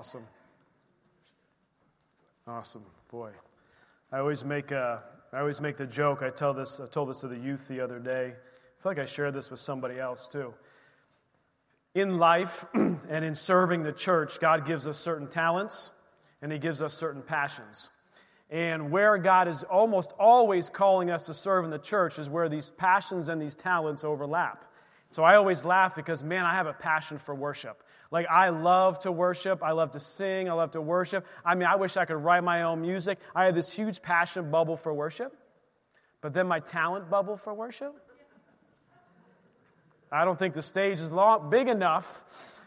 [0.00, 0.26] Awesome.
[2.46, 2.86] Awesome.
[3.10, 3.32] Boy.
[4.10, 6.22] I always make a, I always make the joke.
[6.22, 8.32] I tell this I told this to the youth the other day.
[8.32, 10.54] I feel like I shared this with somebody else too.
[11.94, 15.92] In life and in serving the church, God gives us certain talents
[16.40, 17.90] and he gives us certain passions.
[18.48, 22.48] And where God is almost always calling us to serve in the church is where
[22.48, 24.64] these passions and these talents overlap.
[25.10, 27.82] So I always laugh because, man, I have a passion for worship.
[28.10, 29.62] Like, I love to worship.
[29.62, 30.48] I love to sing.
[30.48, 31.26] I love to worship.
[31.44, 33.18] I mean, I wish I could write my own music.
[33.34, 35.36] I have this huge passion bubble for worship.
[36.20, 37.94] But then my talent bubble for worship?
[40.12, 42.24] I don't think the stage is long, big enough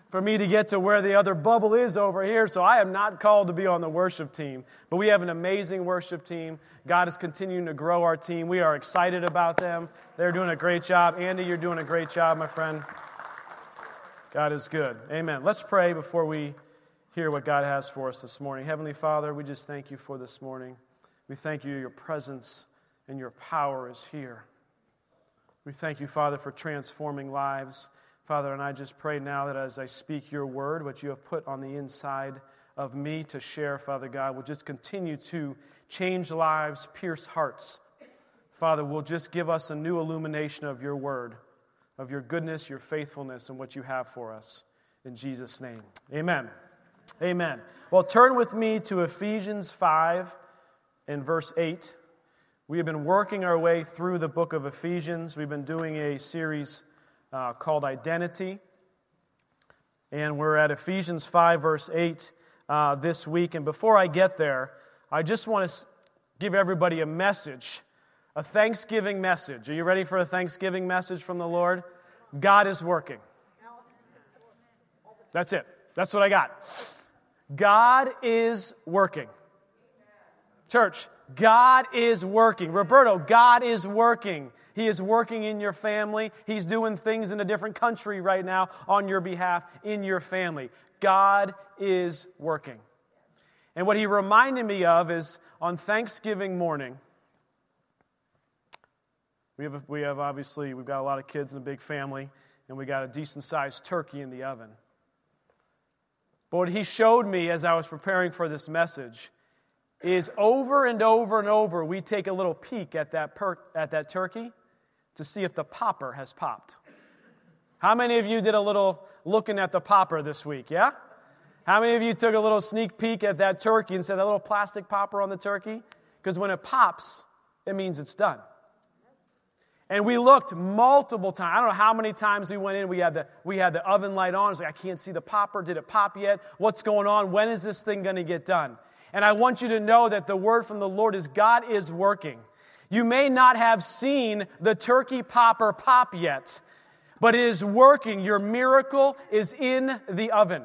[0.10, 2.48] for me to get to where the other bubble is over here.
[2.48, 4.64] So I am not called to be on the worship team.
[4.90, 6.58] But we have an amazing worship team.
[6.88, 8.48] God is continuing to grow our team.
[8.48, 9.90] We are excited about them.
[10.16, 11.16] They're doing a great job.
[11.20, 12.84] Andy, you're doing a great job, my friend.
[14.34, 14.98] God is good.
[15.12, 15.44] Amen.
[15.44, 16.56] Let's pray before we
[17.14, 18.66] hear what God has for us this morning.
[18.66, 20.76] Heavenly Father, we just thank you for this morning.
[21.28, 22.66] We thank you, your presence
[23.08, 24.46] and your power is here.
[25.66, 27.92] We thank you, Father, for transforming lives.
[28.26, 31.24] Father, and I just pray now that as I speak your word, what you have
[31.24, 32.42] put on the inside
[32.76, 35.56] of me to share, Father God, will just continue to
[35.90, 37.82] change lives, pierce hearts.
[38.52, 41.36] Father, will just give us a new illumination of your word,
[41.98, 44.64] of your goodness, your faithfulness, and what you have for us.
[45.06, 45.82] In Jesus' name.
[46.14, 46.50] Amen.
[47.22, 47.60] Amen.
[47.92, 50.36] Well, turn with me to Ephesians 5
[51.08, 51.94] and verse 8.
[52.68, 55.36] We have been working our way through the book of Ephesians.
[55.36, 56.84] We've been doing a series
[57.34, 58.60] uh, called Identity.
[60.12, 62.32] And we're at Ephesians 5, verse 8
[62.70, 63.56] uh, this week.
[63.56, 64.72] And before I get there,
[65.12, 65.88] I just want to
[66.40, 67.82] give everybody a message,
[68.36, 69.70] a Thanksgiving message.
[69.70, 71.84] Are you ready for a Thanksgiving message from the Lord?
[72.40, 73.20] God is working.
[75.32, 75.66] That's it.
[75.96, 76.64] That's what I got.
[77.56, 79.28] God is working.
[80.70, 82.72] Church, God is working.
[82.72, 84.52] Roberto, God is working.
[84.76, 86.32] He is working in your family.
[86.46, 90.70] He's doing things in a different country right now on your behalf in your family.
[91.00, 92.80] God is working.
[93.76, 96.98] And what he reminded me of is on Thanksgiving morning,
[99.58, 102.30] we have, we have obviously, we've got a lot of kids in a big family,
[102.68, 104.70] and we got a decent sized turkey in the oven.
[106.50, 109.32] But what he showed me as I was preparing for this message
[110.02, 113.92] is over and over and over, we take a little peek at that, per- at
[113.92, 114.52] that turkey
[115.16, 116.78] to see if the popper has popped.
[117.78, 120.70] How many of you did a little looking at the popper this week?
[120.72, 120.92] Yeah?
[121.66, 124.26] How many of you took a little sneak peek at that turkey and said that
[124.26, 125.82] little plastic popper on the turkey?
[126.22, 127.26] Because when it pops,
[127.66, 128.40] it means it's done.
[129.94, 131.52] And we looked multiple times.
[131.54, 132.88] I don't know how many times we went in.
[132.88, 134.52] We had the, we had the oven light on.
[134.56, 135.62] Like, I can't see the popper.
[135.62, 136.40] Did it pop yet?
[136.58, 137.32] What's going on?
[137.32, 138.80] When is this thing going to get done?
[139.14, 141.92] And I want you to know that the word from the Lord is God is
[141.92, 142.40] working.
[142.90, 146.60] You may not have seen the turkey popper pop yet,
[147.20, 148.20] but it is working.
[148.20, 150.64] Your miracle is in the oven.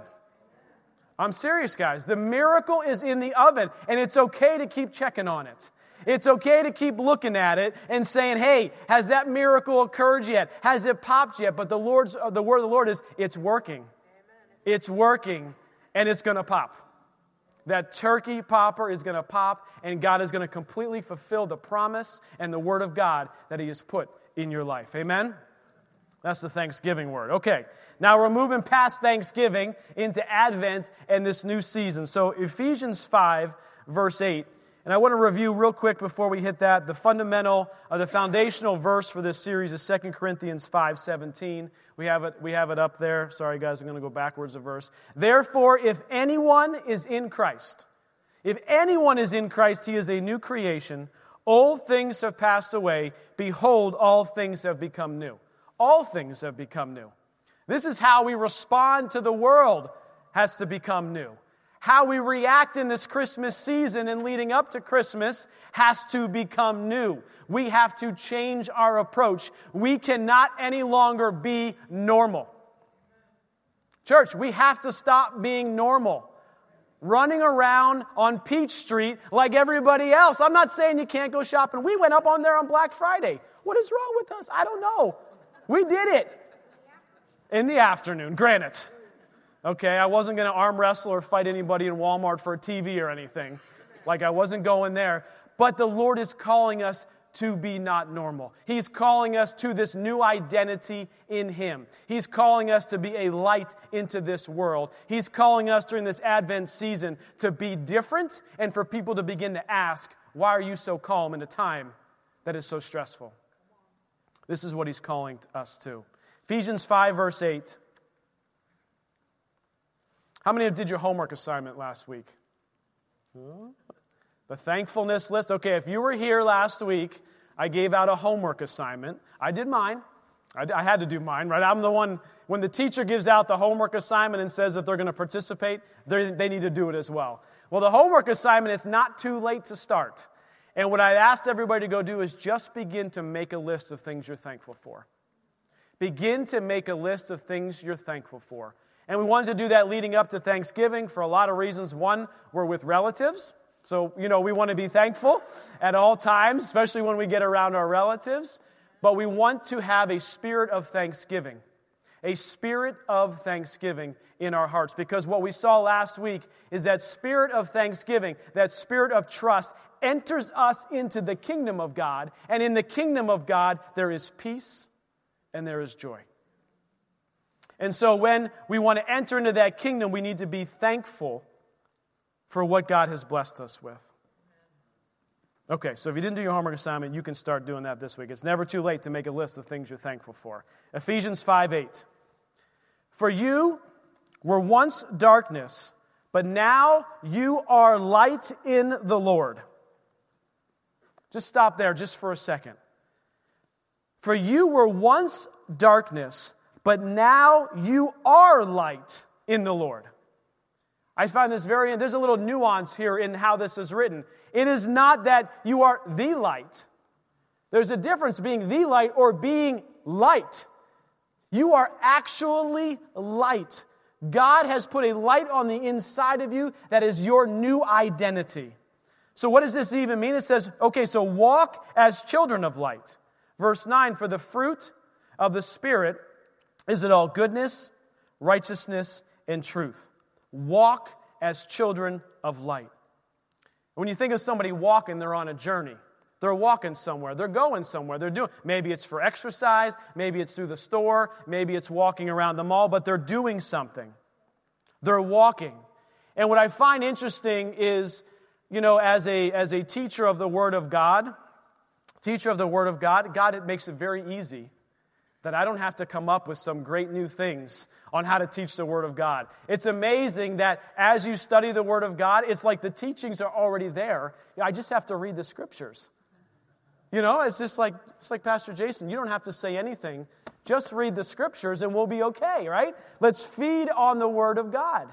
[1.18, 2.06] I'm serious, guys.
[2.06, 5.70] The miracle is in the oven, and it's okay to keep checking on it.
[6.06, 10.50] It's okay to keep looking at it and saying, hey, has that miracle occurred yet?
[10.62, 11.56] Has it popped yet?
[11.56, 13.84] But the, Lord's, uh, the word of the Lord is, it's working.
[14.64, 15.54] It's working,
[15.94, 16.88] and it's going to pop
[17.68, 21.56] that turkey popper is going to pop, and God is going to completely fulfill the
[21.56, 24.94] promise and the word of God that He has put in your life.
[24.94, 25.34] Amen?
[26.22, 27.30] That's the Thanksgiving word.
[27.30, 27.64] Okay,
[28.00, 32.06] now we're moving past Thanksgiving into Advent and this new season.
[32.06, 33.52] So, Ephesians 5,
[33.86, 34.46] verse 8.
[34.84, 36.86] And I want to review real quick before we hit that.
[36.86, 41.70] The fundamental, uh, the foundational verse for this series is 2 Corinthians 5 17.
[41.96, 43.30] We have it, we have it up there.
[43.30, 44.90] Sorry, guys, I'm going to go backwards a verse.
[45.16, 47.86] Therefore, if anyone is in Christ,
[48.44, 51.08] if anyone is in Christ, he is a new creation.
[51.44, 53.12] Old things have passed away.
[53.36, 55.38] Behold, all things have become new.
[55.80, 57.10] All things have become new.
[57.66, 59.90] This is how we respond to the world
[60.32, 61.30] has to become new.
[61.80, 66.88] How we react in this Christmas season and leading up to Christmas has to become
[66.88, 67.22] new.
[67.48, 69.50] We have to change our approach.
[69.72, 72.48] We cannot any longer be normal.
[74.04, 76.30] Church, we have to stop being normal.
[77.00, 80.40] running around on Peach Street like everybody else.
[80.40, 81.82] I'm not saying you can't go shopping.
[81.82, 83.40] We went up on there on Black Friday.
[83.64, 84.48] What is wrong with us?
[84.52, 85.16] I don't know.
[85.68, 86.40] We did it
[87.52, 88.76] in the afternoon, granted.
[89.64, 93.00] Okay, I wasn't going to arm wrestle or fight anybody in Walmart for a TV
[93.00, 93.58] or anything.
[94.06, 95.26] Like I wasn't going there.
[95.56, 98.52] But the Lord is calling us to be not normal.
[98.64, 101.86] He's calling us to this new identity in Him.
[102.06, 104.90] He's calling us to be a light into this world.
[105.06, 109.54] He's calling us during this Advent season to be different and for people to begin
[109.54, 111.92] to ask, Why are you so calm in a time
[112.44, 113.32] that is so stressful?
[114.46, 116.04] This is what He's calling us to.
[116.44, 117.76] Ephesians 5, verse 8.
[120.44, 122.26] How many did your homework assignment last week?
[124.48, 125.50] The thankfulness list.
[125.50, 127.20] Okay, if you were here last week,
[127.56, 129.18] I gave out a homework assignment.
[129.40, 130.00] I did mine.
[130.56, 131.62] I, I had to do mine, right?
[131.62, 134.96] I'm the one, when the teacher gives out the homework assignment and says that they're
[134.96, 137.42] going to participate, they need to do it as well.
[137.70, 140.26] Well, the homework assignment, it's not too late to start.
[140.74, 143.90] And what I asked everybody to go do is just begin to make a list
[143.90, 145.06] of things you're thankful for.
[145.98, 148.74] Begin to make a list of things you're thankful for.
[149.08, 151.94] And we wanted to do that leading up to Thanksgiving for a lot of reasons.
[151.94, 153.54] One, we're with relatives.
[153.82, 155.42] So, you know, we want to be thankful
[155.80, 158.60] at all times, especially when we get around our relatives.
[159.00, 161.56] But we want to have a spirit of thanksgiving,
[162.22, 164.92] a spirit of thanksgiving in our hearts.
[164.94, 169.74] Because what we saw last week is that spirit of thanksgiving, that spirit of trust,
[170.02, 172.30] enters us into the kingdom of God.
[172.50, 174.88] And in the kingdom of God, there is peace
[175.54, 176.20] and there is joy.
[177.78, 181.44] And so when we want to enter into that kingdom, we need to be thankful
[182.48, 184.00] for what God has blessed us with.
[185.70, 188.16] Okay, so if you didn't do your homework assignment, you can start doing that this
[188.16, 188.30] week.
[188.30, 190.64] It's never too late to make a list of things you're thankful for.
[190.94, 192.04] Ephesians 5 8.
[193.10, 193.78] For you
[194.42, 195.92] were once darkness,
[196.32, 199.58] but now you are light in the Lord.
[201.32, 202.74] Just stop there just for a second.
[204.20, 205.46] For you were once
[205.76, 206.54] darkness,
[206.84, 210.04] but now you are light in the Lord.
[211.16, 214.24] I find this very, there's a little nuance here in how this is written.
[214.52, 216.84] It is not that you are the light.
[217.70, 220.64] There's a difference being the light or being light.
[221.50, 223.84] You are actually light.
[224.30, 228.74] God has put a light on the inside of you that is your new identity.
[229.34, 230.34] So, what does this even mean?
[230.34, 233.16] It says, okay, so walk as children of light.
[233.58, 234.92] Verse 9, for the fruit
[235.38, 236.16] of the Spirit
[236.88, 237.90] is it all goodness,
[238.40, 240.08] righteousness, and truth.
[240.52, 242.88] Walk as children of light.
[243.94, 245.96] When you think of somebody walking, they're on a journey.
[246.40, 247.34] They're walking somewhere.
[247.34, 248.18] They're going somewhere.
[248.18, 252.56] They're doing maybe it's for exercise, maybe it's through the store, maybe it's walking around
[252.56, 254.12] the mall, but they're doing something.
[255.02, 255.74] They're walking.
[256.36, 258.22] And what I find interesting is,
[258.70, 261.34] you know, as a as a teacher of the word of God,
[262.22, 264.70] teacher of the word of God, God makes it very easy
[265.42, 268.46] that I don't have to come up with some great new things on how to
[268.46, 269.46] teach the Word of God.
[269.68, 273.52] It's amazing that as you study the Word of God, it's like the teachings are
[273.52, 274.34] already there.
[274.60, 276.10] I just have to read the Scriptures.
[277.12, 280.26] You know, it's just like, it's like Pastor Jason, you don't have to say anything.
[280.64, 282.94] Just read the Scriptures and we'll be okay, right?
[283.20, 285.08] Let's feed on the Word of God.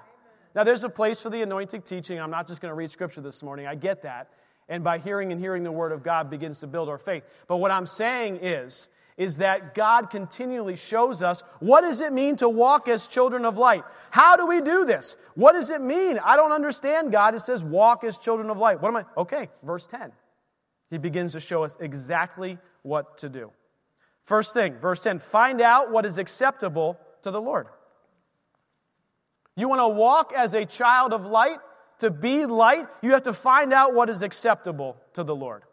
[0.56, 2.20] Now, there's a place for the anointed teaching.
[2.20, 3.68] I'm not just going to read Scripture this morning.
[3.68, 4.30] I get that.
[4.68, 7.24] And by hearing and hearing the Word of God begins to build our faith.
[7.48, 12.36] But what I'm saying is, is that God continually shows us what does it mean
[12.38, 13.84] to walk as children of light?
[14.12, 15.16] How do we do this?
[15.36, 16.20] What does it mean?
[16.20, 17.34] I don't understand, God.
[17.34, 18.82] It says walk as children of light.
[18.82, 19.06] What am I?
[19.18, 20.12] Okay, verse 10.
[20.90, 23.52] He begins to show us exactly what to do.
[24.26, 27.68] First thing, verse 10 find out what is acceptable to the Lord.
[29.56, 31.60] You want to walk as a child of light?
[32.00, 35.64] To be light, you have to find out what is acceptable to the Lord.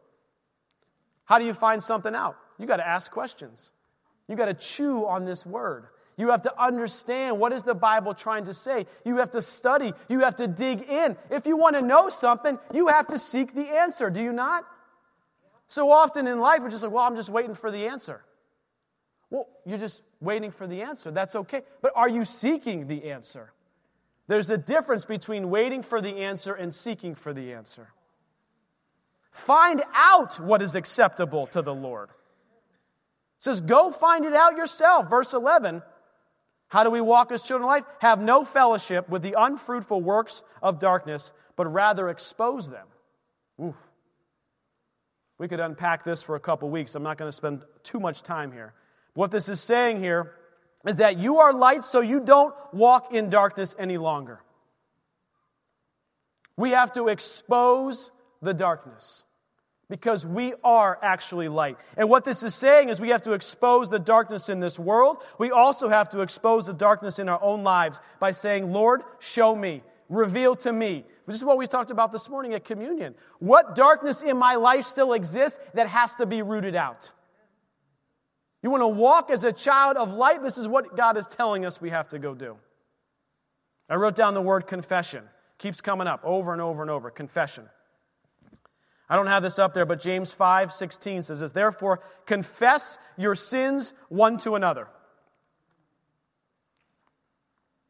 [1.25, 2.37] How do you find something out?
[2.63, 3.73] You got to ask questions.
[4.29, 5.89] You got to chew on this word.
[6.17, 8.87] You have to understand what is the Bible trying to say.
[9.05, 9.93] You have to study.
[10.09, 11.17] You have to dig in.
[11.29, 14.11] If you want to know something, you have to seek the answer.
[14.11, 14.65] Do you not?
[15.67, 18.23] So often in life, we're just like, well, I'm just waiting for the answer.
[19.29, 21.11] Well, you're just waiting for the answer.
[21.11, 21.63] That's okay.
[21.81, 23.53] But are you seeking the answer?
[24.29, 27.89] There's a difference between waiting for the answer and seeking for the answer.
[29.33, 32.11] Find out what is acceptable to the Lord
[33.43, 35.11] says, Go find it out yourself.
[35.11, 35.83] Verse 11.
[36.69, 37.85] How do we walk as children of light?
[37.99, 42.87] Have no fellowship with the unfruitful works of darkness, but rather expose them.
[43.63, 43.77] Oof.
[45.39, 46.95] We could unpack this for a couple weeks.
[46.95, 48.75] I'm not going to spend too much time here.
[49.15, 50.35] What this is saying here
[50.87, 54.41] is that you are light so you don't walk in darkness any longer.
[56.57, 59.25] We have to expose the darkness
[59.93, 61.77] because we are actually light.
[61.99, 65.19] And what this is saying is we have to expose the darkness in this world.
[65.39, 69.55] We also have to expose the darkness in our own lives by saying, Lord, show
[69.55, 71.05] me, reveal to me.
[71.27, 73.15] This is what we talked about this morning at communion.
[73.39, 77.11] What darkness in my life still exists that has to be rooted out?
[78.63, 80.43] You want to walk as a child of light?
[80.43, 82.57] This is what God is telling us we have to go do.
[83.91, 85.25] I wrote down the word confession.
[85.59, 87.11] Keeps coming up over and over and over.
[87.11, 87.69] Confession.
[89.13, 93.35] I don't have this up there, but James 5 16 says this Therefore, confess your
[93.35, 94.89] sins one to another.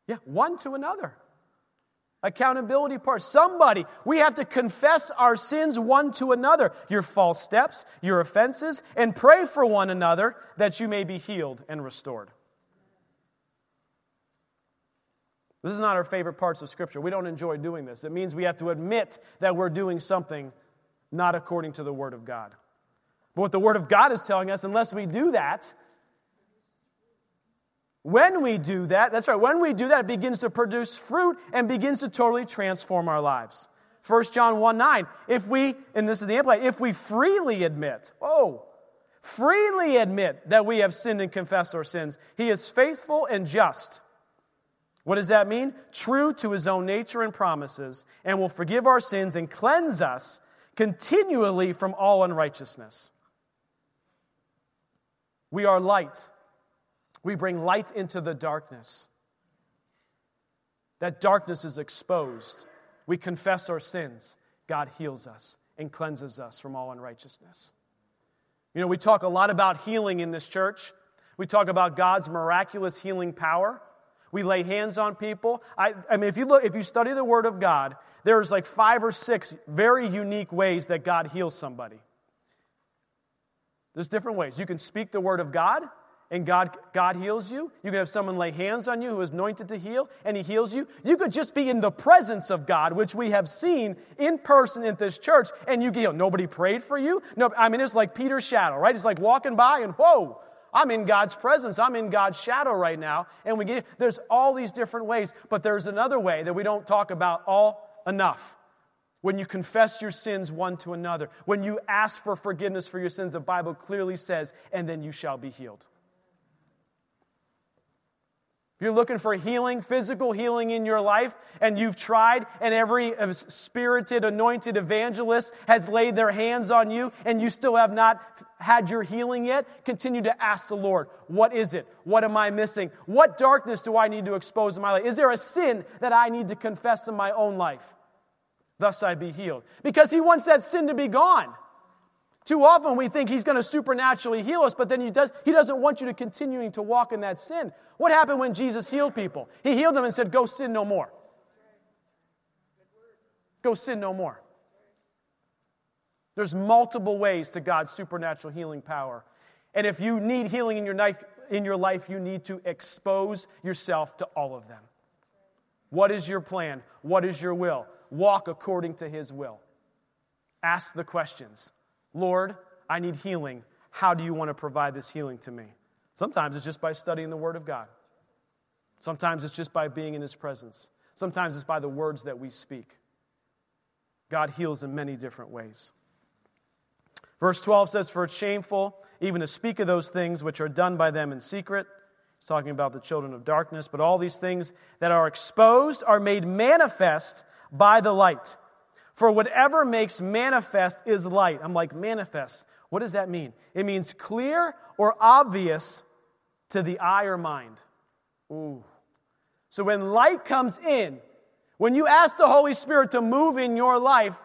[0.09, 1.14] Yeah, one to another.
[2.25, 3.23] Accountability part.
[3.23, 8.83] Somebody, we have to confess our sins one to another, your false steps, your offenses,
[8.97, 12.33] and pray for one another that you may be healed and restored.
[15.62, 17.00] This is not our favorite parts of Scripture.
[17.00, 18.02] We don't enjoy doing this.
[18.02, 20.50] It means we have to admit that we're doing something
[21.12, 22.50] not according to the Word of God.
[23.35, 25.73] But what the Word of God is telling us, unless we do that,
[28.02, 31.38] when we do that, that's right, when we do that, it begins to produce fruit
[31.52, 33.69] and begins to totally transform our lives.
[34.07, 38.11] 1 John 1 9, if we, and this is the Amplified, if we freely admit,
[38.21, 38.64] oh,
[39.21, 44.00] freely admit that we have sinned and confessed our sins, he is faithful and just.
[45.04, 45.75] What does that mean?
[45.92, 50.40] True to his own nature and promises, and will forgive our sins and cleanse us
[50.76, 53.11] continually from all unrighteousness.
[55.50, 56.29] We are light.
[57.23, 59.09] We bring light into the darkness.
[61.00, 62.67] That darkness is exposed.
[63.07, 64.37] We confess our sins.
[64.69, 67.73] God heals us and cleanses us from all unrighteousness.
[68.75, 70.93] You know, we talk a lot about healing in this church.
[71.37, 73.83] We talk about God's miraculous healing power.
[74.31, 75.62] We lay hands on people.
[75.76, 78.67] I, I mean, if you look, if you study the Word of God, there's like
[78.67, 81.99] five or six very unique ways that God heals somebody.
[83.95, 84.59] There's different ways.
[84.59, 85.83] You can speak the word of God,
[86.31, 87.71] and God, God heals you.
[87.85, 90.43] You can have someone lay hands on you who is anointed to heal, and he
[90.43, 90.88] heals you.
[91.05, 94.83] You could just be in the presence of God, which we have seen in person
[94.85, 96.17] in this church, and you get healed.
[96.17, 97.23] Nobody prayed for you.
[97.37, 98.95] No, I mean, it's like Peter's shadow, right?
[98.95, 100.41] It's like walking by, and whoa,
[100.73, 101.79] I'm in God's presence.
[101.79, 103.26] I'm in God's shadow right now.
[103.45, 106.87] And we get there's all these different ways, but there's another way that we don't
[106.87, 108.57] talk about all enough.
[109.21, 113.09] When you confess your sins one to another, when you ask for forgiveness for your
[113.09, 115.87] sins, the Bible clearly says, and then you shall be healed.
[118.83, 123.33] You're looking for healing, physical healing in your life, and you've tried, and every uh,
[123.33, 128.91] spirited, anointed evangelist has laid their hands on you, and you still have not had
[128.91, 131.87] your healing yet, continue to ask the Lord, What is it?
[132.03, 132.91] What am I missing?
[133.07, 135.05] What darkness do I need to expose in my life?
[135.05, 137.95] Is there a sin that I need to confess in my own life?
[138.81, 139.62] Thus I be healed.
[139.85, 141.55] Because He wants that sin to be gone.
[142.45, 145.53] Too often we think he's going to supernaturally heal us, but then he, does, he
[145.53, 147.73] doesn't want you to continuing to walk in that sin.
[147.99, 149.49] What happened when Jesus healed people?
[149.63, 151.13] He healed them and said, Go sin no more.
[153.63, 154.43] Go sin no more.
[156.35, 159.25] There's multiple ways to God's supernatural healing power.
[159.75, 163.47] And if you need healing in your life, in your life, you need to expose
[163.63, 164.81] yourself to all of them.
[165.91, 166.83] What is your plan?
[167.03, 167.87] What is your will?
[168.11, 169.61] Walk according to his will.
[170.63, 171.73] Ask the questions.
[172.14, 172.57] Lord,
[172.88, 173.62] I need healing.
[173.90, 175.64] How do you want to provide this healing to me?
[176.14, 177.87] Sometimes it's just by studying the Word of God.
[178.99, 180.90] Sometimes it's just by being in His presence.
[181.14, 182.88] Sometimes it's by the words that we speak.
[184.31, 185.92] God heals in many different ways.
[187.40, 190.97] Verse 12 says, For it's shameful even to speak of those things which are done
[190.97, 191.87] by them in secret.
[192.38, 196.19] He's talking about the children of darkness, but all these things that are exposed are
[196.19, 198.57] made manifest by the light.
[199.23, 201.61] For whatever makes manifest is light.
[201.62, 202.67] I'm like, manifest.
[202.88, 203.52] What does that mean?
[203.73, 206.02] It means clear or obvious
[206.71, 207.76] to the eye or mind.
[208.50, 208.83] Ooh.
[209.71, 211.21] So when light comes in,
[211.79, 214.37] when you ask the Holy Spirit to move in your life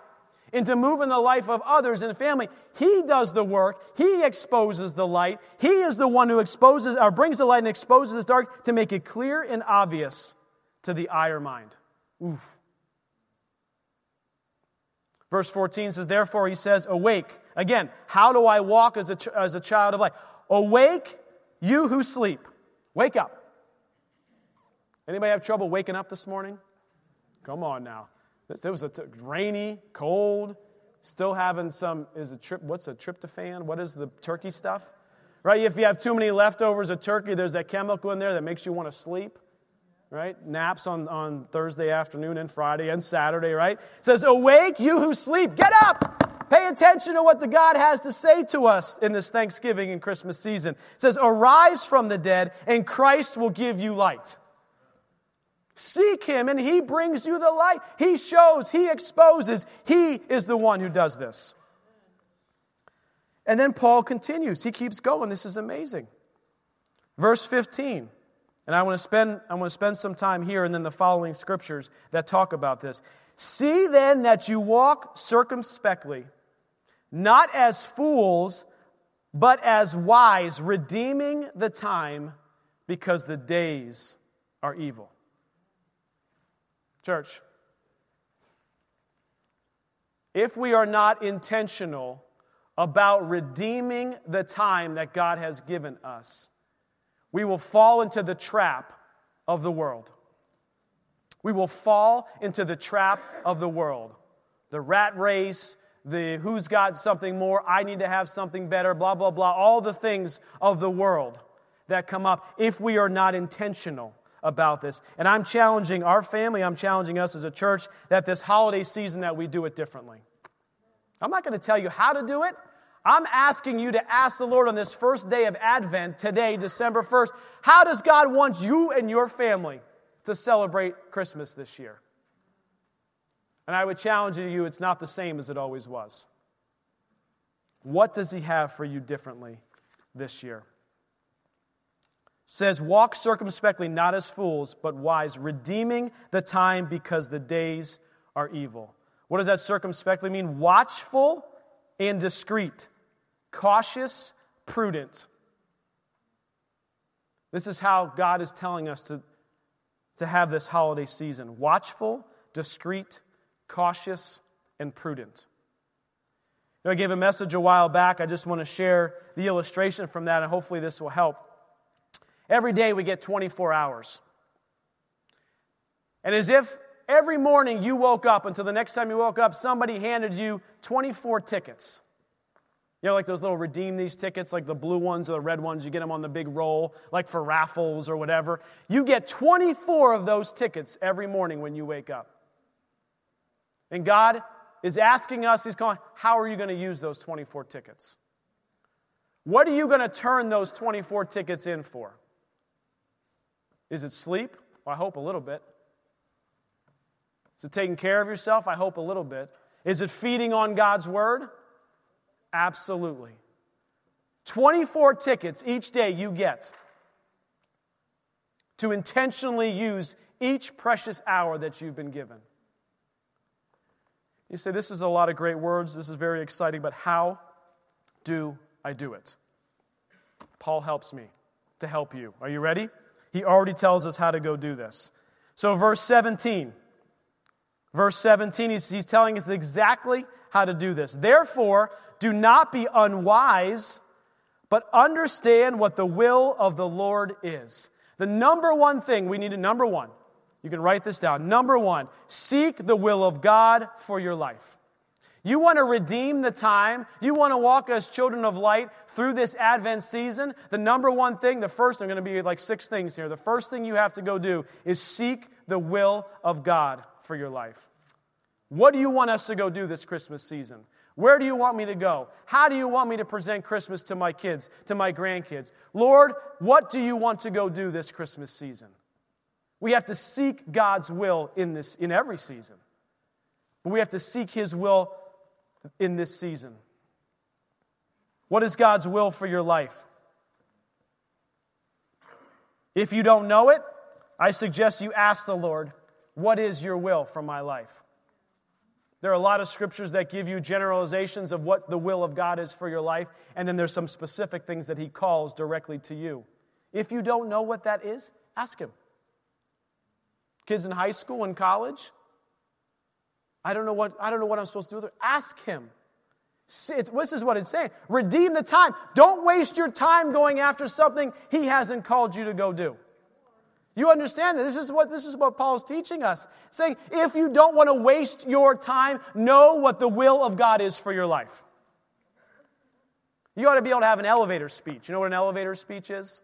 [0.53, 3.81] and to move in the life of others and family, He does the work.
[3.97, 5.39] He exposes the light.
[5.57, 8.73] He is the one who exposes or brings the light and exposes the dark to
[8.73, 10.35] make it clear and obvious
[10.83, 11.75] to the eye or mind.
[12.21, 12.37] Ooh.
[15.29, 17.29] Verse 14 says, Therefore, he says, Awake.
[17.55, 20.13] Again, how do I walk as a, as a child of light?
[20.49, 21.17] Awake,
[21.59, 22.39] you who sleep.
[22.93, 23.43] Wake up.
[25.07, 26.57] Anybody have trouble waking up this morning?
[27.43, 28.07] Come on now.
[28.49, 30.55] It was a t- rainy, cold,
[31.01, 33.63] still having some, is a trip, what's a tryptophan?
[33.63, 34.93] What is the turkey stuff?
[35.43, 35.61] Right?
[35.61, 38.65] If you have too many leftovers of turkey, there's that chemical in there that makes
[38.65, 39.37] you want to sleep.
[40.09, 40.43] Right?
[40.45, 43.77] Naps on, on Thursday afternoon and Friday and Saturday, right?
[43.77, 46.49] It says, Awake, you who sleep, get up!
[46.49, 50.01] Pay attention to what the God has to say to us in this Thanksgiving and
[50.01, 50.75] Christmas season.
[50.75, 54.37] It says, Arise from the dead, and Christ will give you light.
[55.75, 57.79] Seek him, and he brings you the light.
[57.99, 59.65] He shows, he exposes.
[59.85, 61.53] He is the one who does this.
[63.45, 64.63] And then Paul continues.
[64.63, 65.29] He keeps going.
[65.29, 66.07] This is amazing.
[67.17, 68.09] Verse 15.
[68.67, 70.91] And I want to spend I want to spend some time here and then the
[70.91, 73.01] following scriptures that talk about this.
[73.37, 76.25] See then that you walk circumspectly,
[77.11, 78.65] not as fools,
[79.33, 82.33] but as wise, redeeming the time
[82.87, 84.15] because the days
[84.63, 85.09] are evil.
[87.05, 87.41] Church,
[90.33, 92.23] if we are not intentional
[92.77, 96.49] about redeeming the time that God has given us,
[97.37, 98.93] we will fall into the trap
[99.47, 100.09] of the world.
[101.43, 104.15] We will fall into the trap of the world.
[104.71, 109.13] The rat race, the who's got something more, I need to have something better, blah,
[109.13, 111.37] blah, blah, all the things of the world
[111.89, 115.03] that come up if we are not intentional about this.
[115.19, 119.21] And I'm challenging our family, I'm challenging us as a church that this holiday season
[119.21, 120.17] that we do it differently.
[121.21, 122.55] I'm not going to tell you how to do it.
[123.07, 127.01] I'm asking you to ask the Lord on this first day of Advent, today, December
[127.01, 129.79] 1st, how does God want you and your family
[130.25, 132.01] to celebrate Christmas this year?
[133.65, 136.27] And I would challenge you, it's not the same as it always was.
[137.83, 139.57] What does He have for you differently
[140.13, 140.63] this year?
[142.45, 147.99] says, Walk circumspectly, not as fools, but wise, redeeming the time because the days
[148.35, 148.93] are evil.
[149.29, 150.59] What does that circumspectly mean?
[150.59, 151.45] Watchful
[151.99, 152.87] and discreet
[153.51, 154.33] cautious,
[154.65, 155.25] prudent.
[157.51, 159.21] This is how God is telling us to,
[160.17, 163.19] to have this holiday season watchful, discreet,
[163.67, 164.39] cautious,
[164.79, 165.45] and prudent.
[166.83, 168.21] You know, I gave a message a while back.
[168.21, 171.37] I just want to share the illustration from that, and hopefully, this will help.
[172.49, 174.21] Every day we get 24 hours.
[176.23, 179.55] And as if every morning you woke up until the next time you woke up,
[179.55, 182.01] somebody handed you 24 tickets.
[183.07, 185.61] You know, like those little redeem these tickets, like the blue ones or the red
[185.61, 188.59] ones, you get them on the big roll, like for raffles or whatever.
[188.89, 192.29] You get 24 of those tickets every morning when you wake up.
[193.91, 194.41] And God
[194.83, 198.17] is asking us, He's calling, how are you going to use those 24 tickets?
[199.45, 202.19] What are you going to turn those 24 tickets in for?
[203.89, 204.57] Is it sleep?
[204.83, 205.61] Well, I hope a little bit.
[207.57, 208.67] Is it taking care of yourself?
[208.67, 209.49] I hope a little bit.
[209.85, 211.47] Is it feeding on God's word?
[212.57, 213.33] Absolutely.
[214.45, 216.71] 24 tickets each day you get
[218.77, 222.37] to intentionally use each precious hour that you've been given.
[224.49, 225.93] You say, This is a lot of great words.
[225.93, 227.37] This is very exciting, but how
[228.23, 229.35] do I do it?
[230.57, 231.25] Paul helps me
[231.81, 232.33] to help you.
[232.41, 232.89] Are you ready?
[233.33, 235.11] He already tells us how to go do this.
[235.53, 236.73] So, verse 17.
[237.93, 241.13] Verse 17, he's, he's telling us exactly how to do this.
[241.13, 243.99] Therefore, do not be unwise,
[244.69, 247.89] but understand what the will of the Lord is.
[248.17, 250.09] The number one thing we need to, number one,
[250.63, 251.47] you can write this down.
[251.47, 254.77] Number one, seek the will of God for your life.
[255.43, 259.33] You want to redeem the time, you want to walk as children of light through
[259.33, 260.53] this Advent season.
[260.71, 263.29] The number one thing, the first, I'm going to be like six things here.
[263.29, 267.35] The first thing you have to go do is seek the will of God for
[267.35, 267.89] your life.
[268.69, 270.79] What do you want us to go do this Christmas season?
[271.15, 272.27] Where do you want me to go?
[272.45, 275.71] How do you want me to present Christmas to my kids, to my grandkids?
[275.93, 278.89] Lord, what do you want to go do this Christmas season?
[279.79, 282.75] We have to seek God's will in this in every season.
[283.83, 285.11] But we have to seek his will
[285.99, 286.73] in this season.
[288.47, 289.95] What is God's will for your life?
[292.95, 293.81] If you don't know it,
[294.39, 295.91] I suggest you ask the Lord,
[296.35, 298.03] What is your will for my life?
[299.21, 302.35] There are a lot of scriptures that give you generalizations of what the will of
[302.35, 305.97] God is for your life, and then there's some specific things that He calls directly
[305.99, 306.43] to you.
[306.93, 308.91] If you don't know what that is, ask Him.
[310.67, 312.11] Kids in high school and college,
[313.65, 315.13] I don't know what, I don't know what I'm supposed to do with it.
[315.21, 315.89] Ask Him.
[316.67, 317.89] It's, this is what it's saying.
[318.09, 318.93] Redeem the time.
[319.15, 322.97] Don't waste your time going after something He hasn't called you to go do.
[323.97, 326.45] You understand that this is what this is what Paul's teaching us.
[326.69, 330.81] Saying if you don't want to waste your time, know what the will of God
[330.81, 331.63] is for your life.
[333.55, 335.09] You ought to be able to have an elevator speech.
[335.09, 336.43] You know what an elevator speech is?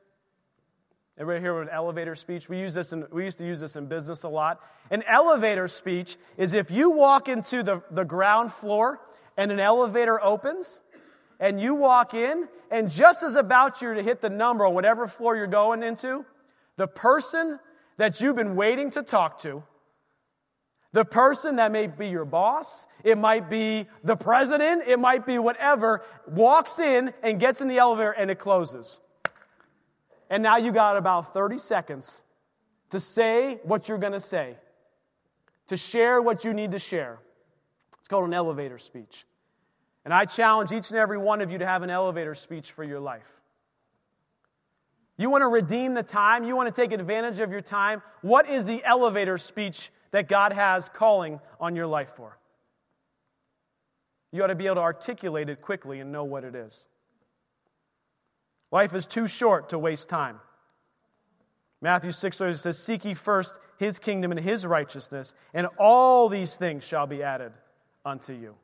[1.19, 2.49] Everybody hear an elevator speech?
[2.49, 4.59] We use this in, we used to use this in business a lot.
[4.89, 8.99] An elevator speech is if you walk into the, the ground floor
[9.37, 10.81] and an elevator opens,
[11.39, 15.05] and you walk in, and just as about you to hit the number on whatever
[15.05, 16.25] floor you're going into,
[16.77, 17.59] the person
[17.97, 19.63] that you've been waiting to talk to,
[20.93, 25.39] the person that may be your boss, it might be the president, it might be
[25.39, 29.01] whatever, walks in and gets in the elevator and it closes.
[30.29, 32.23] And now you got about 30 seconds
[32.89, 34.55] to say what you're going to say,
[35.67, 37.19] to share what you need to share.
[37.99, 39.25] It's called an elevator speech.
[40.05, 42.83] And I challenge each and every one of you to have an elevator speech for
[42.83, 43.41] your life.
[45.17, 48.01] You want to redeem the time, you want to take advantage of your time.
[48.21, 52.37] What is the elevator speech that God has calling on your life for?
[54.31, 56.87] You ought to be able to articulate it quickly and know what it is.
[58.71, 60.39] Life is too short to waste time.
[61.79, 66.83] Matthew 6 says, Seek ye first his kingdom and his righteousness, and all these things
[66.83, 67.51] shall be added
[68.03, 68.55] unto you.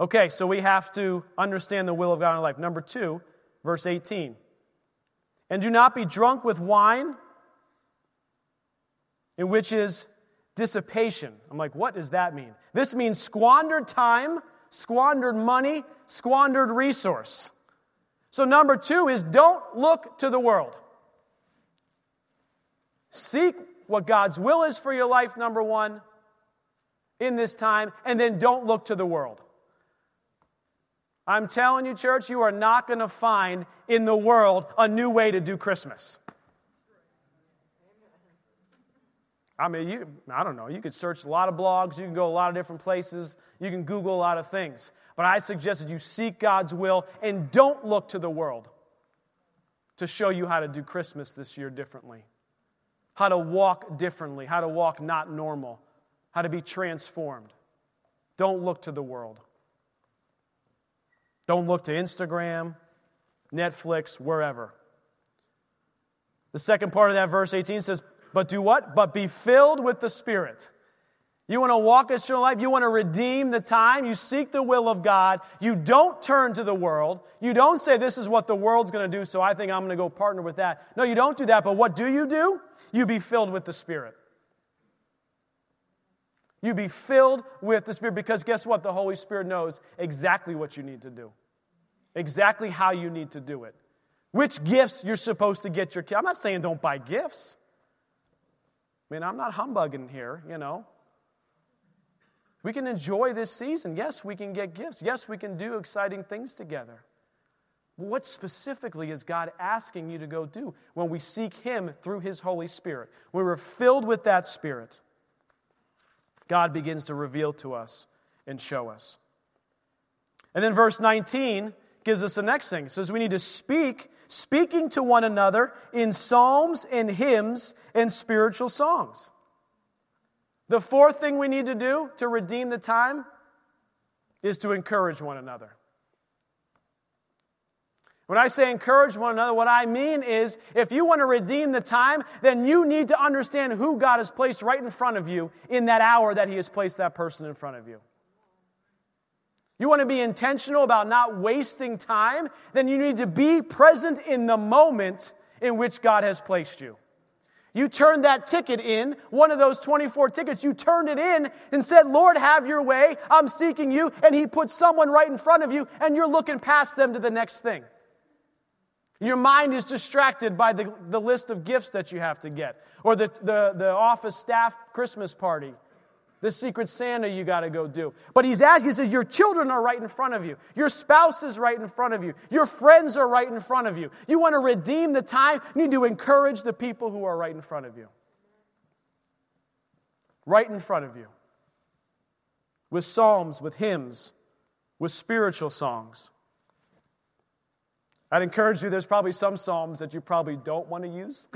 [0.00, 2.58] Okay, so we have to understand the will of God in our life.
[2.58, 3.20] Number two,
[3.64, 4.36] verse 18.
[5.52, 7.14] And do not be drunk with wine,
[9.36, 10.06] in which is
[10.54, 11.34] dissipation.
[11.50, 12.54] I'm like, what does that mean?
[12.72, 14.38] This means squandered time,
[14.70, 17.50] squandered money, squandered resource.
[18.30, 20.74] So, number two is don't look to the world.
[23.10, 23.54] Seek
[23.88, 26.00] what God's will is for your life, number one,
[27.20, 29.42] in this time, and then don't look to the world.
[31.26, 35.08] I'm telling you, church, you are not going to find in the world a new
[35.08, 36.18] way to do Christmas.
[39.58, 40.66] I mean, you, I don't know.
[40.66, 43.36] You could search a lot of blogs, you can go a lot of different places,
[43.60, 44.90] you can Google a lot of things.
[45.16, 48.68] But I suggest that you seek God's will and don't look to the world
[49.98, 52.24] to show you how to do Christmas this year differently,
[53.14, 55.80] how to walk differently, how to walk not normal,
[56.32, 57.52] how to be transformed.
[58.38, 59.38] Don't look to the world.
[61.46, 62.76] Don't look to Instagram,
[63.52, 64.74] Netflix, wherever.
[66.52, 68.02] The second part of that verse 18 says,
[68.32, 68.94] But do what?
[68.94, 70.68] But be filled with the Spirit.
[71.48, 72.60] You want to walk a strong life.
[72.60, 74.06] You want to redeem the time.
[74.06, 75.40] You seek the will of God.
[75.60, 77.20] You don't turn to the world.
[77.40, 79.80] You don't say, This is what the world's going to do, so I think I'm
[79.80, 80.86] going to go partner with that.
[80.96, 81.64] No, you don't do that.
[81.64, 82.60] But what do you do?
[82.92, 84.14] You be filled with the Spirit.
[86.62, 88.82] You be filled with the Spirit because guess what?
[88.82, 91.32] The Holy Spirit knows exactly what you need to do,
[92.14, 93.74] exactly how you need to do it,
[94.30, 96.16] which gifts you're supposed to get your kids.
[96.16, 97.56] I'm not saying don't buy gifts.
[99.10, 100.86] I mean, I'm not humbugging here, you know.
[102.62, 103.96] We can enjoy this season.
[103.96, 105.02] Yes, we can get gifts.
[105.02, 107.04] Yes, we can do exciting things together.
[107.96, 112.40] What specifically is God asking you to go do when we seek Him through His
[112.40, 113.10] Holy Spirit?
[113.32, 115.00] When we're filled with that Spirit,
[116.48, 118.06] God begins to reveal to us
[118.46, 119.18] and show us.
[120.54, 121.72] And then verse 19
[122.04, 122.86] gives us the next thing.
[122.86, 128.12] It says we need to speak, speaking to one another in psalms and hymns and
[128.12, 129.30] spiritual songs.
[130.68, 133.24] The fourth thing we need to do to redeem the time
[134.42, 135.70] is to encourage one another.
[138.32, 141.70] When I say encourage one another, what I mean is if you want to redeem
[141.70, 145.28] the time, then you need to understand who God has placed right in front of
[145.28, 148.00] you in that hour that He has placed that person in front of you.
[149.78, 154.18] You want to be intentional about not wasting time, then you need to be present
[154.20, 156.96] in the moment in which God has placed you.
[157.74, 161.84] You turned that ticket in, one of those 24 tickets, you turned it in and
[161.84, 163.16] said, Lord, have your way.
[163.30, 164.10] I'm seeking you.
[164.22, 167.18] And He put someone right in front of you, and you're looking past them to
[167.18, 167.82] the next thing.
[169.22, 172.84] Your mind is distracted by the, the list of gifts that you have to get,
[173.04, 175.72] or the, the, the office staff Christmas party,
[176.40, 178.12] the secret Santa you got to go do.
[178.34, 180.56] But he's asking, he says, Your children are right in front of you.
[180.74, 182.34] Your spouse is right in front of you.
[182.50, 184.10] Your friends are right in front of you.
[184.26, 187.54] You want to redeem the time, you need to encourage the people who are right
[187.54, 188.08] in front of you.
[190.46, 191.28] Right in front of you.
[192.90, 194.32] With psalms, with hymns,
[194.98, 196.31] with spiritual songs.
[198.32, 201.48] I'd encourage you, there's probably some psalms that you probably don't want to use.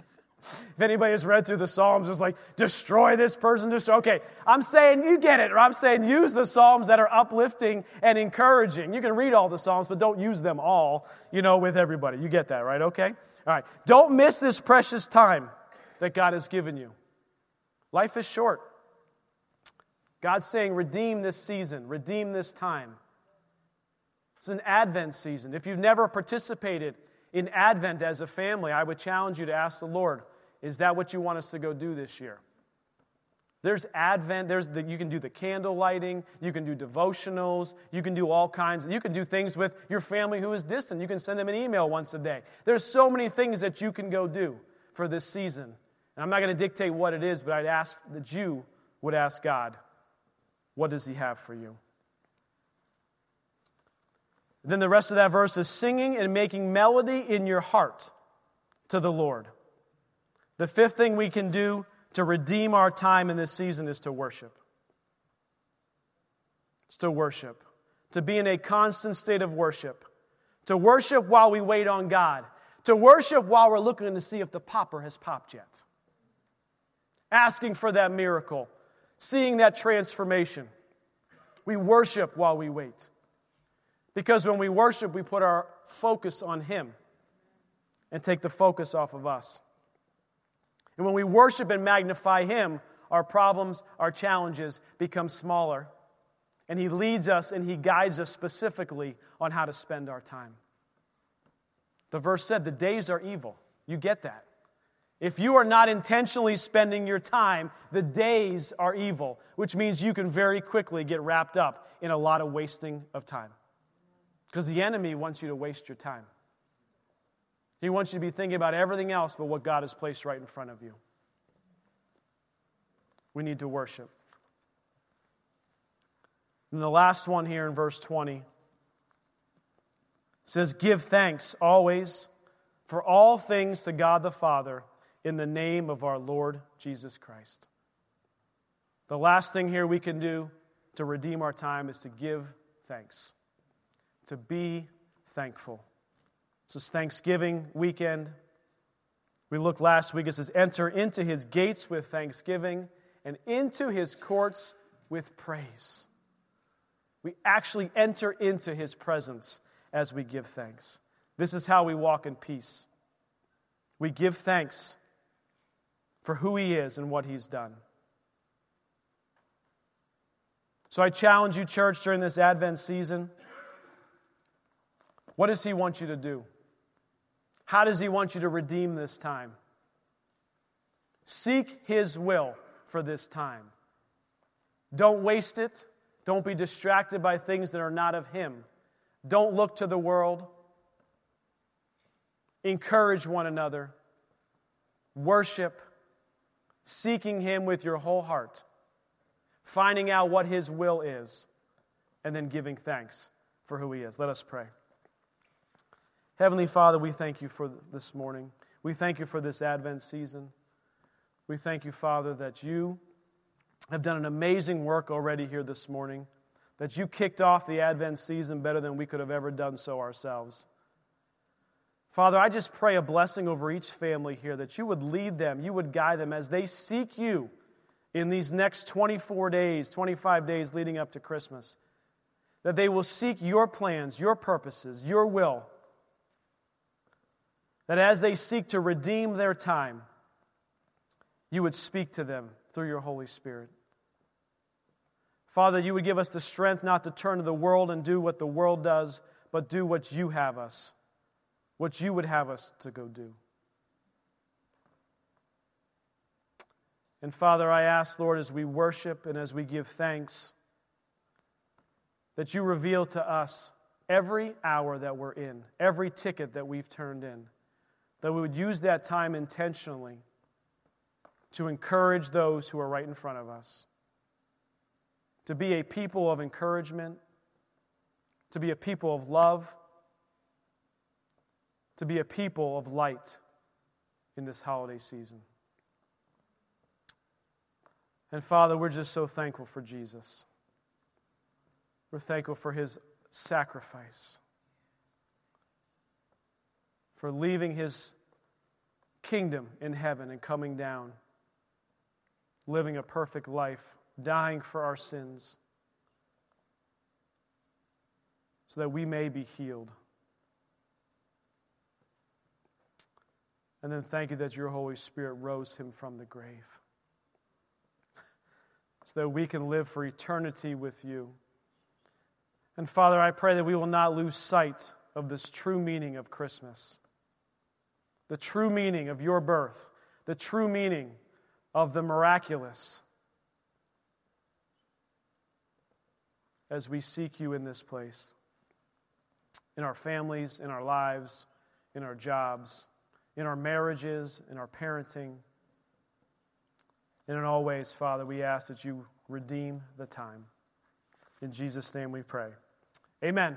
[0.77, 3.97] If anybody has read through the Psalms, it's like, destroy this person, destroy.
[3.97, 7.85] Okay, I'm saying you get it, or I'm saying use the Psalms that are uplifting
[8.03, 8.95] and encouraging.
[8.95, 12.19] You can read all the Psalms, but don't use them all, you know, with everybody.
[12.19, 12.81] You get that, right?
[12.81, 13.09] Okay?
[13.09, 13.65] All right.
[13.87, 15.51] Don't miss this precious time
[15.99, 16.93] that God has given you.
[17.91, 18.61] Life is short.
[20.23, 22.95] God's saying, redeem this season, redeem this time.
[24.47, 25.55] It's an Advent season.
[25.55, 26.95] If you've never participated
[27.33, 30.23] in Advent as a family, I would challenge you to ask the Lord,
[30.63, 32.39] is that what you want us to go do this year?
[33.63, 38.03] There's Advent, there's the, you can do the candle lighting, you can do devotionals, you
[38.03, 41.01] can do all kinds, you can do things with your family who is distant.
[41.01, 42.43] You can send them an email once a day.
[42.65, 44.55] There's so many things that you can go do
[44.95, 45.65] for this season.
[45.65, 48.65] And I'm not going to dictate what it is, but I'd ask that you
[49.03, 49.77] would ask God,
[50.77, 51.77] what does He have for you?
[54.67, 58.11] Then the rest of that verse is singing and making melody in your heart
[58.89, 59.47] to the Lord.
[60.59, 64.13] The fifth thing we can do to redeem our time in this season is to
[64.13, 64.59] worship.
[66.89, 67.63] It's to worship,
[68.11, 70.05] to be in a constant state of worship,
[70.67, 72.45] to worship while we wait on God,
[72.85, 75.83] to worship while we're looking to see if the popper has popped yet,
[77.31, 78.69] asking for that miracle,
[79.19, 80.69] seeing that transformation.
[81.65, 83.09] We worship while we wait.
[84.17, 86.95] Because when we worship, we put our focus on Him
[88.11, 89.61] and take the focus off of us.
[90.97, 95.87] And when we worship and magnify Him, our problems, our challenges become smaller.
[96.71, 100.55] And He leads us and He guides us specifically on how to spend our time.
[102.11, 103.59] The verse said, The days are evil.
[103.87, 104.45] You get that.
[105.21, 110.15] If you are not intentionally spending your time, the days are evil, which means you
[110.15, 113.51] can very quickly get wrapped up in a lot of wasting of time.
[114.57, 116.25] Because the enemy wants you to waste your time.
[117.83, 120.41] He wants you to be thinking about everything else but what God has placed right
[120.41, 120.95] in front of you.
[123.35, 124.09] We need to worship.
[126.73, 128.41] And the last one here in verse 20
[130.47, 132.27] says, Give thanks always
[132.87, 134.85] for all things to God the Father
[135.23, 137.67] in the name of our Lord Jesus Christ.
[139.09, 140.51] The last thing here we can do
[140.95, 142.47] to redeem our time is to give
[142.89, 143.35] thanks,
[144.27, 144.87] to be
[145.35, 145.83] thankful.
[146.67, 148.29] This is Thanksgiving weekend.
[149.51, 152.89] We looked last week, it says, Enter into his gates with thanksgiving
[153.25, 154.75] and into his courts
[155.09, 156.09] with praise.
[157.23, 159.61] We actually enter into his presence
[159.93, 161.01] as we give thanks.
[161.39, 162.87] This is how we walk in peace.
[163.99, 164.97] We give thanks
[166.23, 167.73] for who he is and what he's done.
[170.89, 173.31] So I challenge you, church, during this Advent season.
[175.37, 176.45] What does he want you to do?
[177.67, 179.53] How does He want you to redeem this time?
[181.27, 182.55] Seek His will
[182.87, 183.65] for this time.
[184.95, 185.85] Don't waste it.
[186.25, 188.65] Don't be distracted by things that are not of Him.
[189.27, 190.47] Don't look to the world.
[192.63, 193.91] Encourage one another.
[195.17, 195.81] Worship.
[196.85, 198.63] Seeking Him with your whole heart.
[199.65, 201.49] Finding out what His will is.
[202.23, 203.29] And then giving thanks
[203.67, 204.21] for who He is.
[204.21, 204.67] Let us pray.
[206.39, 208.51] Heavenly Father, we thank you for this morning.
[208.83, 210.51] We thank you for this Advent season.
[211.49, 212.99] We thank you, Father, that you
[213.91, 216.27] have done an amazing work already here this morning,
[216.77, 219.99] that you kicked off the Advent season better than we could have ever done so
[219.99, 220.67] ourselves.
[222.11, 225.63] Father, I just pray a blessing over each family here that you would lead them,
[225.63, 227.49] you would guide them as they seek you
[228.13, 231.79] in these next 24 days, 25 days leading up to Christmas.
[232.63, 235.65] That they will seek your plans, your purposes, your will
[237.89, 240.03] that as they seek to redeem their time,
[241.51, 243.71] you would speak to them through your Holy Spirit.
[245.47, 248.21] Father, you would give us the strength not to turn to the world and do
[248.21, 249.21] what the world does,
[249.53, 250.95] but do what you have us,
[251.79, 253.33] what you would have us to go do.
[257.23, 260.53] And Father, I ask, Lord, as we worship and as we give thanks,
[262.37, 263.73] that you reveal to us
[264.09, 267.47] every hour that we're in, every ticket that we've turned in
[268.27, 270.17] that we would use that time intentionally
[271.53, 273.87] to encourage those who are right in front of us,
[275.45, 277.17] to be a people of encouragement,
[278.51, 279.73] to be a people of love,
[281.99, 283.37] to be a people of light
[284.37, 285.39] in this holiday season.
[288.33, 290.47] And Father, we're just so thankful for Jesus.
[292.11, 292.99] We're thankful for his
[293.31, 294.41] sacrifice,
[297.15, 298.13] for leaving his
[299.27, 301.13] kingdom in heaven and coming down,
[302.67, 303.83] living a perfect life,
[304.23, 305.57] dying for our sins,
[308.69, 309.91] so that we may be healed.
[313.83, 316.67] And then thank you that your Holy Spirit rose him from the grave,
[319.07, 321.29] so that we can live for eternity with you.
[322.77, 326.31] And Father, I pray that we will not lose sight of this true meaning of
[326.31, 326.99] Christmas
[328.29, 329.89] the true meaning of your birth,
[330.25, 331.11] the true meaning
[331.75, 333.03] of the miraculous.
[336.71, 338.35] As we seek you in this place,
[339.77, 341.47] in our families, in our lives,
[341.95, 342.87] in our jobs,
[343.37, 345.35] in our marriages, in our parenting.
[347.29, 350.45] And in all ways, Father, we ask that you redeem the time.
[351.43, 352.49] In Jesus' name we pray.
[353.23, 353.57] Amen.